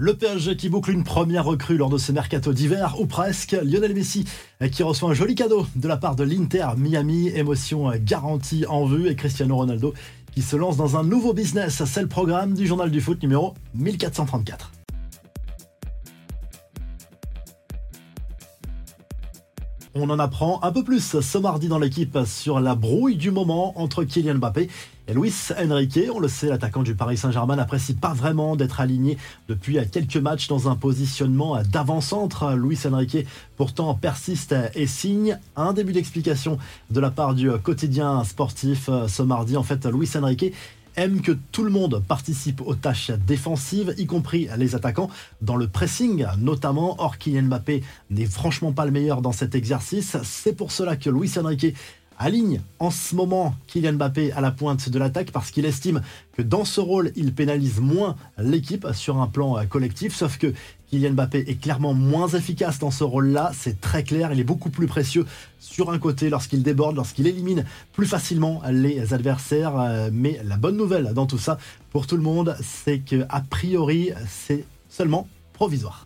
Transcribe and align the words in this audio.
Le 0.00 0.14
PSG 0.14 0.54
qui 0.56 0.68
boucle 0.68 0.92
une 0.92 1.02
première 1.02 1.44
recrue 1.44 1.76
lors 1.76 1.90
de 1.90 1.98
ce 1.98 2.12
mercato 2.12 2.52
d'hiver, 2.52 2.94
ou 3.00 3.06
presque. 3.06 3.56
Lionel 3.64 3.94
Messi 3.94 4.24
qui 4.70 4.84
reçoit 4.84 5.10
un 5.10 5.12
joli 5.12 5.34
cadeau 5.34 5.66
de 5.74 5.88
la 5.88 5.96
part 5.96 6.14
de 6.14 6.22
l'Inter 6.22 6.68
Miami, 6.76 7.30
émotion 7.30 7.90
garantie 8.04 8.64
en 8.68 8.86
vue, 8.86 9.08
et 9.08 9.16
Cristiano 9.16 9.56
Ronaldo 9.56 9.94
qui 10.32 10.42
se 10.42 10.54
lance 10.54 10.76
dans 10.76 10.96
un 10.96 11.02
nouveau 11.02 11.32
business. 11.32 11.82
C'est 11.84 12.02
le 12.02 12.06
programme 12.06 12.54
du 12.54 12.64
journal 12.64 12.92
du 12.92 13.00
foot 13.00 13.20
numéro 13.20 13.54
1434. 13.74 14.70
On 19.94 20.10
en 20.10 20.18
apprend 20.18 20.60
un 20.62 20.70
peu 20.70 20.84
plus 20.84 21.18
ce 21.20 21.38
mardi 21.38 21.66
dans 21.66 21.78
l'équipe 21.78 22.18
sur 22.26 22.60
la 22.60 22.74
brouille 22.74 23.16
du 23.16 23.30
moment 23.30 23.80
entre 23.80 24.04
Kylian 24.04 24.34
Mbappé 24.34 24.68
et 25.08 25.14
Luis 25.14 25.32
Enrique. 25.58 25.98
On 26.14 26.20
le 26.20 26.28
sait, 26.28 26.48
l'attaquant 26.48 26.82
du 26.82 26.94
Paris 26.94 27.16
Saint-Germain 27.16 27.56
n'apprécie 27.56 27.94
pas 27.94 28.12
vraiment 28.12 28.54
d'être 28.54 28.80
aligné 28.80 29.16
depuis 29.48 29.78
quelques 29.90 30.18
matchs 30.18 30.46
dans 30.46 30.68
un 30.68 30.76
positionnement 30.76 31.62
d'avant-centre. 31.62 32.54
Luis 32.54 32.78
Enrique 32.84 33.26
pourtant 33.56 33.94
persiste 33.94 34.54
et 34.74 34.86
signe 34.86 35.38
un 35.56 35.72
début 35.72 35.94
d'explication 35.94 36.58
de 36.90 37.00
la 37.00 37.10
part 37.10 37.34
du 37.34 37.50
quotidien 37.62 38.22
sportif 38.24 38.90
ce 39.08 39.22
mardi. 39.22 39.56
En 39.56 39.62
fait, 39.62 39.86
Luis 39.86 40.10
Enrique 40.16 40.52
aime 40.98 41.22
que 41.22 41.32
tout 41.52 41.62
le 41.62 41.70
monde 41.70 42.02
participe 42.06 42.60
aux 42.60 42.74
tâches 42.74 43.12
défensives, 43.26 43.94
y 43.96 44.06
compris 44.06 44.48
les 44.56 44.74
attaquants, 44.74 45.10
dans 45.40 45.56
le 45.56 45.68
pressing 45.68 46.26
notamment. 46.38 46.96
Or, 46.98 47.18
Kylian 47.18 47.44
Mbappé 47.44 47.84
n'est 48.10 48.26
franchement 48.26 48.72
pas 48.72 48.84
le 48.84 48.90
meilleur 48.90 49.22
dans 49.22 49.32
cet 49.32 49.54
exercice. 49.54 50.16
C'est 50.24 50.52
pour 50.52 50.72
cela 50.72 50.96
que 50.96 51.08
Luis 51.08 51.32
Enrique 51.38 51.74
aligne 52.18 52.60
en 52.78 52.90
ce 52.90 53.14
moment 53.14 53.54
Kylian 53.66 53.94
Mbappé 53.94 54.32
à 54.32 54.40
la 54.40 54.50
pointe 54.50 54.88
de 54.88 54.98
l'attaque 54.98 55.30
parce 55.30 55.50
qu'il 55.50 55.64
estime 55.64 56.02
que 56.32 56.42
dans 56.42 56.64
ce 56.64 56.80
rôle, 56.80 57.12
il 57.16 57.32
pénalise 57.32 57.80
moins 57.80 58.16
l'équipe 58.38 58.86
sur 58.92 59.18
un 59.18 59.26
plan 59.26 59.56
euh, 59.56 59.64
collectif. 59.64 60.14
Sauf 60.14 60.38
que 60.38 60.52
Kylian 60.90 61.12
Mbappé 61.12 61.44
est 61.46 61.60
clairement 61.60 61.94
moins 61.94 62.28
efficace 62.28 62.78
dans 62.78 62.90
ce 62.90 63.04
rôle-là, 63.04 63.52
c'est 63.54 63.80
très 63.80 64.02
clair. 64.02 64.32
Il 64.32 64.40
est 64.40 64.44
beaucoup 64.44 64.70
plus 64.70 64.86
précieux 64.86 65.26
sur 65.60 65.90
un 65.90 65.98
côté 65.98 66.30
lorsqu'il 66.30 66.62
déborde, 66.62 66.96
lorsqu'il 66.96 67.26
élimine 67.26 67.64
plus 67.92 68.06
facilement 68.06 68.62
les 68.70 69.14
adversaires. 69.14 69.78
Euh, 69.78 70.10
mais 70.12 70.40
la 70.44 70.56
bonne 70.56 70.76
nouvelle 70.76 71.12
dans 71.14 71.26
tout 71.26 71.38
ça, 71.38 71.58
pour 71.90 72.06
tout 72.06 72.16
le 72.16 72.22
monde, 72.22 72.56
c'est 72.62 72.98
que 72.98 73.24
a 73.28 73.40
priori, 73.40 74.10
c'est 74.28 74.64
seulement 74.88 75.28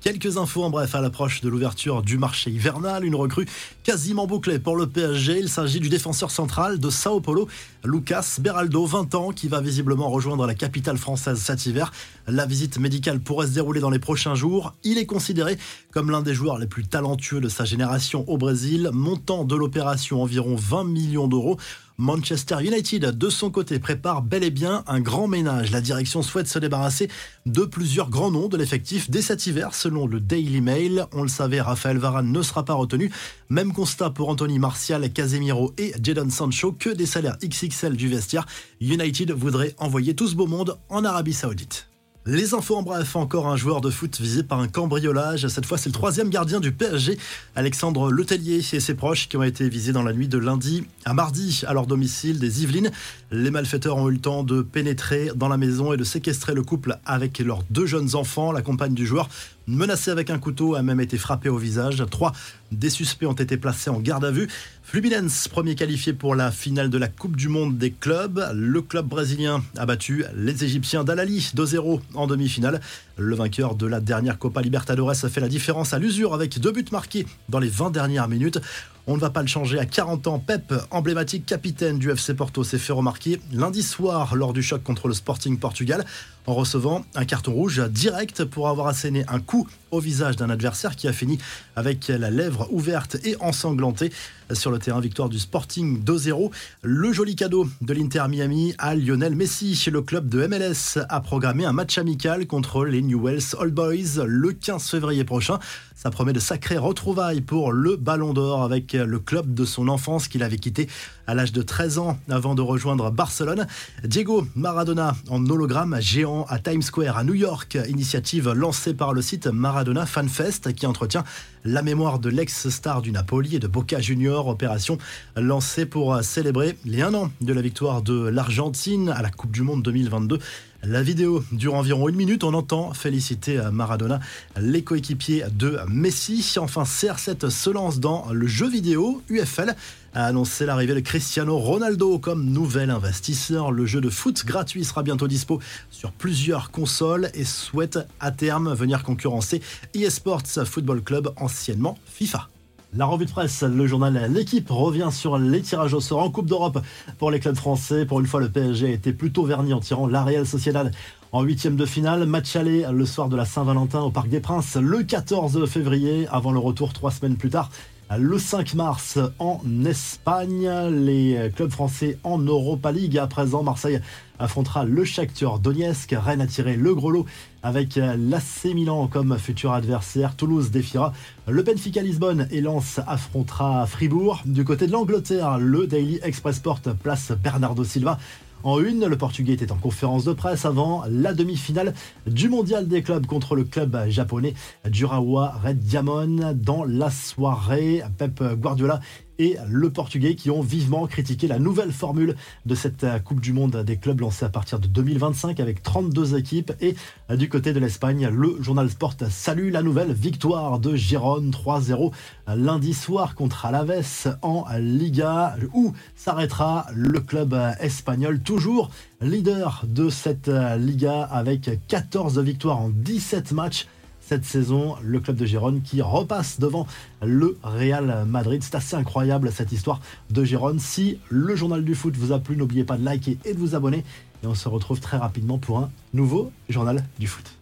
Quelques 0.01 0.39
infos 0.39 0.65
en 0.65 0.71
bref 0.71 0.95
à 0.95 1.03
l'approche 1.03 1.43
de 1.43 1.51
l'ouverture 1.51 2.01
du 2.01 2.17
marché 2.17 2.51
hivernal, 2.51 3.05
une 3.05 3.15
recrue 3.15 3.47
quasiment 3.83 4.27
bouclée 4.27 4.59
pour 4.59 4.77
le 4.77 4.87
PSG. 4.87 5.41
Il 5.41 5.51
s'agit 5.51 5.79
du 5.79 5.91
défenseur 5.91 6.31
central 6.31 6.79
de 6.79 6.89
Sao 6.89 7.21
Paulo, 7.21 7.49
Lucas 7.85 8.39
Beraldo, 8.41 8.87
20 8.87 9.15
ans, 9.15 9.31
qui 9.31 9.49
va 9.49 9.61
visiblement 9.61 10.09
rejoindre 10.09 10.47
la 10.47 10.55
capitale 10.55 10.97
française 10.97 11.39
cet 11.39 11.67
hiver. 11.67 11.93
La 12.27 12.47
visite 12.47 12.79
médicale 12.79 13.21
pourrait 13.21 13.47
se 13.47 13.53
dérouler 13.53 13.81
dans 13.81 13.91
les 13.91 13.99
prochains 13.99 14.35
jours. 14.35 14.75
Il 14.85 14.97
est 14.97 15.07
considéré 15.07 15.59
comme 15.91 16.11
l'un 16.11 16.23
des 16.23 16.33
joueurs 16.33 16.59
les 16.59 16.67
plus 16.67 16.87
talentueux 16.87 17.41
de 17.41 17.51
sa 17.51 17.67
génération 17.67 18.25
au 18.29 18.39
Brésil, 18.39 18.89
montant 18.95 19.45
de 19.45 19.55
l'opération 19.55 20.23
environ 20.23 20.57
20 20.57 20.85
millions 20.85 21.29
d'euros. 21.29 21.59
Manchester 21.99 22.57
United, 22.61 23.17
de 23.17 23.29
son 23.29 23.51
côté, 23.51 23.79
prépare 23.79 24.23
bel 24.23 24.45
et 24.45 24.51
bien 24.51 24.85
un 24.87 25.01
grand 25.01 25.29
ménage. 25.29 25.71
La 25.71 25.81
direction 25.81 26.23
souhaite 26.23 26.49
se 26.49 26.59
débarrasser 26.59 27.09
de 27.47 27.63
plusieurs 27.65 28.11
grands 28.11 28.31
noms 28.31 28.49
de 28.49 28.57
l'effectif 28.57 29.11
dès 29.11 29.23
cet 29.23 29.47
hiver, 29.47 29.75
selon 29.75 30.07
le 30.07 30.21
Daily 30.21 30.61
Mail. 30.61 31.07
On 31.13 31.23
le 31.23 31.29
savait, 31.29 31.61
Raphaël 31.61 31.99
Varane 31.99 32.33
ne 32.33 32.43
sera 32.43 32.65
pas 32.65 32.75
retenu. 32.75 33.13
Même 33.49 33.73
constat 33.73 34.11
pour 34.11 34.29
Anthony 34.29 34.59
Martial, 34.59 35.13
Casemiro 35.13 35.73
et 35.79 35.93
Jadon 36.03 36.31
Sancho, 36.31 36.73
que 36.73 36.91
des 36.91 37.07
salaires 37.07 37.39
XXL 37.45 37.97
du 37.97 38.09
vestiaire. 38.09 38.47
United 38.81 39.31
voudrait 39.31 39.75
envoyer 39.79 40.15
tout 40.15 40.29
ce 40.29 40.35
beau 40.35 40.47
monde 40.47 40.79
en 40.89 41.05
Arabie 41.05 41.35
Saoudite. 41.35 41.92
Les 42.25 42.55
infos 42.55 42.77
en 42.77 42.85
bref, 42.85 43.17
encore 43.17 43.49
un 43.49 43.57
joueur 43.57 43.81
de 43.81 43.91
foot 43.91 44.21
visé 44.21 44.45
par 44.45 44.61
un 44.61 44.69
cambriolage. 44.69 45.49
Cette 45.49 45.67
fois, 45.67 45.77
c'est 45.77 45.89
le 45.89 45.95
troisième 45.95 46.31
gardien 46.31 46.61
du 46.61 46.71
PSG, 46.71 47.19
Alexandre 47.57 48.13
Letellier 48.13 48.59
et 48.73 48.79
ses 48.79 48.95
proches 48.95 49.29
qui 49.29 49.37
ont 49.37 49.43
été 49.43 49.69
visés 49.69 49.91
dans 49.91 50.05
la 50.05 50.13
nuit 50.13 50.29
de 50.29 50.39
lundi 50.39 50.85
à 51.05 51.15
mardi 51.15 51.63
à 51.67 51.75
leur 51.75 51.89
domicile 51.89 52.39
des 52.39 52.63
Yvelines. 52.63 52.93
Les 53.33 53.51
malfaiteurs 53.51 53.97
ont 53.97 54.09
eu 54.09 54.13
le 54.13 54.21
temps 54.21 54.45
de 54.45 54.63
pénétrer 54.63 55.33
dans 55.35 55.49
la 55.49 55.57
maison 55.57 55.93
et 55.93 55.97
de 55.97 56.05
séquestrer 56.05 56.55
le 56.55 56.63
couple 56.63 56.97
avec 57.05 57.41
leurs 57.41 57.65
deux 57.71 57.87
jeunes 57.87 58.15
enfants. 58.15 58.53
La 58.53 58.63
compagne 58.63 58.95
du 58.95 59.05
joueur 59.05 59.29
menacé 59.67 60.11
avec 60.11 60.31
un 60.31 60.39
couteau, 60.39 60.75
a 60.75 60.83
même 60.83 61.01
été 61.01 61.19
frappé 61.19 61.49
au 61.49 61.57
visage. 61.57 62.05
Trois 62.11 62.33
des 62.73 62.91
suspects 62.91 63.27
ont 63.27 63.33
été 63.33 63.57
placés 63.57 63.91
en 63.91 64.01
garde 64.01 64.25
à 64.25 64.31
vue. 64.31 64.49
Fluminense, 64.83 65.49
premier 65.49 65.75
qualifié 65.75 66.13
pour 66.13 66.35
la 66.35 66.51
finale 66.51 66.91
de 66.91 66.99
la 66.99 67.09
Coupe 67.09 67.37
du 67.37 67.49
Monde 67.49 67.79
des 67.79 67.91
clubs. 67.91 68.45
Le 68.55 68.83
club 68.83 69.07
brésilien 69.07 69.63
a 69.77 69.87
battu 69.87 70.25
les 70.35 70.65
Égyptiens 70.65 71.05
d'Alali 71.05 71.53
2-0 71.55 72.01
en 72.15 72.27
demi-finale. 72.27 72.81
Le 73.17 73.35
vainqueur 73.37 73.75
de 73.75 73.87
la 73.87 74.01
dernière 74.01 74.39
Copa 74.39 74.63
Libertadores 74.63 75.25
a 75.25 75.29
fait 75.29 75.41
la 75.41 75.49
différence 75.49 75.93
à 75.93 75.99
l'usure 75.99 76.35
avec 76.35 76.59
deux 76.59 76.73
buts 76.73 76.85
marqués 76.91 77.27
dans 77.49 77.59
les 77.59 77.69
20 77.69 77.91
dernières 77.91 78.29
minutes. 78.29 78.59
On 79.07 79.17
ne 79.17 79.21
va 79.21 79.31
pas 79.31 79.43
le 79.43 79.49
changer 79.49 79.79
à 79.79 79.85
40 79.85 80.29
ans. 80.29 80.39
Pep, 80.39 80.73
emblématique 80.91 81.45
capitaine 81.45 81.99
du 81.99 82.11
FC 82.11 82.35
Porto, 82.35 82.63
s'est 82.63 82.79
fait 82.79 82.93
remarquer 82.93 83.41
lundi 83.53 83.83
soir 83.83 84.37
lors 84.37 84.53
du 84.53 84.63
choc 84.63 84.83
contre 84.83 85.09
le 85.09 85.15
Sporting 85.15 85.59
Portugal 85.59 86.05
en 86.47 86.55
recevant 86.55 87.05
un 87.15 87.25
carton 87.25 87.53
rouge 87.53 87.81
direct 87.91 88.45
pour 88.45 88.69
avoir 88.69 88.89
asséné 88.89 89.25
un 89.29 89.41
coup 89.41 89.67
au 89.93 90.01
visage 90.01 90.37
d'un 90.37 90.51
adversaire 90.51 90.97
qui 90.97 91.07
a 91.07 91.13
fini 91.13 91.39
avec 91.77 92.09
la 92.09 92.31
lèvre 92.31 92.67
ouverte 92.71 93.17
et 93.25 93.37
ensanglantée 93.41 94.11
sur 94.53 94.71
le 94.71 94.79
terrain 94.79 95.01
victoire 95.01 95.29
du 95.29 95.39
Sporting 95.39 96.03
2-0. 96.03 96.51
Le 96.83 97.13
joli 97.13 97.37
cadeau 97.37 97.69
de 97.81 97.93
l'Inter 97.93 98.25
Miami 98.29 98.75
à 98.79 98.95
Lionel 98.95 99.35
Messi. 99.35 99.79
Le 99.91 100.03
club 100.03 100.29
de 100.29 100.47
MLS 100.47 100.99
a 101.09 101.21
programmé 101.21 101.65
un 101.65 101.73
match 101.73 101.99
amical 101.99 102.47
contre 102.47 102.85
les 102.85 103.03
Newell's 103.03 103.55
Old 103.59 103.75
Boys 103.75 104.25
le 104.25 104.53
15 104.53 104.83
février 104.89 105.25
prochain. 105.25 105.59
Ça 105.95 106.11
promet 106.11 106.33
de 106.33 106.41
sacrées 106.41 106.79
retrouvailles 106.79 107.43
pour 107.43 107.73
le 107.73 107.97
Ballon 107.97 108.33
d'Or 108.33 108.63
avec 108.63 108.95
le 108.95 109.19
club 109.19 109.55
de 109.55 109.65
son 109.65 109.89
enfance 109.89 110.27
qu'il 110.29 110.43
avait 110.43 110.59
quitté 110.59 110.89
à 111.27 111.35
l'âge 111.35 111.53
de 111.53 111.63
13 111.63 111.99
ans 111.99 112.19
avant 112.29 112.55
de 112.55 112.63
rejoindre 112.63 113.11
Barcelone. 113.11 113.67
Diego 114.05 114.47
Maradona 114.57 115.15
en 115.31 115.47
hologramme 115.49 115.99
géant 116.01 116.32
à 116.49 116.59
Times 116.59 116.83
Square 116.83 117.19
à 117.19 117.25
New 117.25 117.35
York, 117.35 117.79
initiative 117.89 118.51
lancée 118.51 118.95
par 118.95 119.13
le 119.13 119.23
site 119.23 119.47
Maradona 119.47 120.07
FanFest 120.07 120.73
qui 120.73 120.87
entretient 120.87 121.25
la 121.65 121.83
mémoire 121.83 122.19
de 122.19 122.31
l'ex-star 122.31 123.03
du 123.03 123.13
Napoli 123.13 123.57
et 123.57 123.59
de 123.59 123.67
Boca 123.67 124.01
Junior, 124.01 124.49
opération 124.49 124.99
lancée 125.37 125.87
pour 125.87 126.23
célébrer 126.23 126.77
les 126.85 127.03
un 127.03 127.15
an 127.15 127.31
de 127.41 127.53
la 127.53 127.61
victoire 127.61 128.03
de 128.03 128.29
l'Argentine 128.29 129.11
à 129.11 129.23
la 129.23 129.31
Coupe 129.31 129.53
du 129.53 129.63
Monde 129.63 129.83
2022. 129.83 130.39
La 130.85 131.03
vidéo 131.03 131.45
dure 131.53 131.75
environ 131.75 132.09
une 132.09 132.17
minute. 132.17 132.43
On 132.43 132.55
entend 132.55 132.93
féliciter 132.93 133.61
Maradona, 133.71 134.19
les 134.61 134.83
coéquipiers 134.83 135.45
de 135.53 135.79
Messi. 135.89 136.57
Enfin, 136.59 136.83
CR7 136.83 137.51
se 137.51 137.71
lance 137.71 138.01
dans 138.01 138.27
le 138.33 138.49
jeu 138.49 138.69
vidéo. 138.69 139.23
UFL 139.29 139.77
a 140.15 140.27
annoncé 140.27 140.67
l'arrivée 140.67 140.95
de 140.95 141.01
Cristiano 141.01 141.59
Ronaldo 141.59 142.19
comme 142.19 142.45
nouvel 142.45 142.91
investisseur. 142.91 143.71
Le 143.71 143.87
jeu 143.87 144.01
de 144.01 144.11
foot 144.11 144.45
gratuit 144.45 144.85
sera 144.85 145.03
bientôt 145.03 145.29
dispo 145.29 145.61
sur 145.91 146.13
plusieurs 146.13 146.71
consoles 146.71 147.31
et 147.35 147.45
souhaite 147.45 147.99
à 148.21 148.31
terme 148.31 148.75
venir 148.75 149.03
concurrencer 149.03 149.63
eSports 149.95 150.43
Football 150.65 151.03
Club, 151.03 151.33
anciennement 151.37 151.97
FIFA. 152.07 152.49
La 152.95 153.07
revue 153.07 153.25
de 153.25 153.31
presse, 153.31 153.63
le 153.63 153.87
journal 153.87 154.31
L'équipe 154.31 154.69
revient 154.69 155.09
sur 155.11 155.39
les 155.39 155.63
tirages 155.63 155.95
au 155.95 156.01
sort 156.01 156.19
en 156.19 156.31
Coupe 156.31 156.47
d'Europe 156.47 156.79
pour 157.17 157.31
les 157.31 157.41
clubs 157.41 157.57
français. 157.57 158.05
Pour 158.05 158.21
une 158.21 158.27
fois, 158.27 158.41
le 158.41 158.51
PSG 158.51 158.87
a 158.87 158.91
été 158.91 159.15
plutôt 159.15 159.45
verni 159.45 159.73
en 159.73 159.81
tirant 159.81 160.07
la 160.07 160.23
Real 160.23 160.47
Sociedad 160.47 160.91
en 161.33 161.43
huitième 161.43 161.77
de 161.77 161.87
finale. 161.87 162.27
Match 162.27 162.55
aller 162.55 162.85
le 162.93 163.07
soir 163.07 163.31
de 163.31 163.37
la 163.37 163.47
Saint-Valentin 163.47 164.01
au 164.01 164.11
Parc 164.11 164.29
des 164.29 164.41
Princes 164.41 164.77
le 164.77 165.03
14 165.05 165.65
février, 165.67 166.29
avant 166.31 166.53
le 166.53 166.59
retour 166.59 166.93
trois 166.93 167.11
semaines 167.11 167.37
plus 167.37 167.49
tard 167.49 167.71
le 168.19 168.39
5 168.39 168.75
mars 168.75 169.19
en 169.39 169.61
Espagne. 169.85 170.71
Les 170.91 171.51
clubs 171.55 171.71
français 171.71 172.19
en 172.25 172.39
Europa 172.39 172.93
League. 172.93 173.19
À 173.19 173.27
présent, 173.27 173.63
Marseille 173.63 174.01
affrontera 174.39 174.85
le 174.85 175.05
Shakhtar 175.05 175.59
Donetsk. 175.59 176.15
Rennes 176.19 176.41
a 176.41 176.47
tiré 176.47 176.77
le 176.77 176.95
gros 176.95 177.11
lot 177.11 177.27
avec 177.63 177.97
l'AC 177.97 178.75
Milan 178.75 179.07
comme 179.07 179.39
futur 179.39 179.73
adversaire. 179.73 180.37
Toulouse 180.37 180.71
défiera 180.71 181.13
le 181.47 181.63
Benfica 181.63 182.03
Lisbonne 182.03 182.49
et 182.51 182.61
Lens 182.61 183.01
affrontera 183.07 183.87
Fribourg. 183.87 184.43
Du 184.45 184.65
côté 184.65 184.87
de 184.87 184.93
l'Angleterre, 184.93 185.59
le 185.59 185.87
Daily 185.87 186.19
Express 186.23 186.57
Sport 186.57 186.81
place 187.03 187.33
Bernardo 187.33 187.85
Silva 187.85 188.19
en 188.65 188.81
une. 188.81 189.07
Le 189.07 189.17
Portugais 189.17 189.53
était 189.53 189.73
en 189.73 189.77
conférence 189.77 190.25
de 190.25 190.33
presse 190.33 190.65
avant 190.65 191.05
la 191.09 191.35
demi-finale 191.35 191.95
du 192.27 192.49
mondial 192.49 192.89
des 192.89 193.03
clubs 193.03 193.27
contre 193.27 193.57
le 193.57 193.65
club 193.65 194.09
japonais 194.09 194.55
Durawa 194.87 195.55
Red 195.65 195.79
Diamond. 195.79 196.55
Dans 196.55 196.85
la 196.85 197.11
soirée, 197.11 198.03
Pep 198.19 198.43
Guardiola 198.61 199.01
et 199.43 199.57
le 199.69 199.91
Portugais 199.91 200.37
qui 200.37 200.51
ont 200.51 200.63
vivement 200.63 201.09
critiqué 201.09 201.49
la 201.49 201.59
nouvelle 201.59 201.91
formule 201.91 202.37
de 202.65 202.77
cette 202.77 203.05
Coupe 203.25 203.41
du 203.41 203.53
Monde 203.53 203.83
des 203.85 203.97
clubs 203.97 204.21
lancée 204.21 204.45
à 204.45 204.49
partir 204.49 204.79
de 204.79 204.87
2025 204.87 205.59
avec 205.59 205.83
32 205.83 206.37
équipes. 206.37 206.73
Et 206.81 206.95
du 207.37 207.49
côté 207.49 207.73
de 207.73 207.81
l'Espagne, 207.81 208.29
le 208.29 208.63
journal 208.63 208.89
Sport 208.89 209.15
salue 209.31 209.73
la 209.73 209.83
nouvelle 209.83 210.13
victoire 210.13 210.79
de 210.79 210.95
Gérone 210.95 211.51
3-0 211.51 212.13
lundi 212.55 212.95
soir 212.95 213.35
contre 213.35 213.67
Alaves 213.67 214.39
en 214.43 214.65
Liga 214.79 215.57
où 215.75 215.93
s'arrêtera 216.15 216.87
le 216.95 217.19
club 217.19 217.59
espagnol 217.81 218.41
toujours 218.41 218.91
leader 219.21 219.85
de 219.89 220.09
cette 220.09 220.51
Liga 220.79 221.23
avec 221.23 221.69
14 221.89 222.39
victoires 222.39 222.79
en 222.79 222.91
17 222.91 223.51
matchs 223.53 223.89
cette 224.27 224.45
saison, 224.45 224.97
le 225.03 225.21
club 225.21 225.37
de 225.37 225.45
Gérone 225.45 225.83
qui 225.83 226.01
repasse 226.01 226.59
devant 226.61 226.87
le 227.21 227.59
Real 227.63 228.25
Madrid. 228.27 228.63
C'est 228.63 228.75
assez 228.75 228.97
incroyable 228.97 229.53
cette 229.53 229.73
histoire 229.73 230.01
de 230.31 230.45
Gérone. 230.45 230.79
Si 230.79 231.19
le 231.29 231.55
journal 231.57 231.85
du 231.85 231.95
foot 231.95 232.17
vous 232.17 232.33
a 232.33 232.39
plu, 232.39 232.57
n'oubliez 232.57 232.85
pas 232.85 232.97
de 232.97 233.05
liker 233.05 233.39
et 233.45 233.53
de 233.53 233.59
vous 233.59 233.75
abonner. 233.75 234.05
Et 234.43 234.47
on 234.47 234.55
se 234.55 234.69
retrouve 234.69 235.01
très 235.01 235.17
rapidement 235.17 235.59
pour 235.59 235.79
un 235.79 235.91
nouveau 236.15 236.51
journal 236.69 237.05
du 237.19 237.27
foot. 237.27 237.57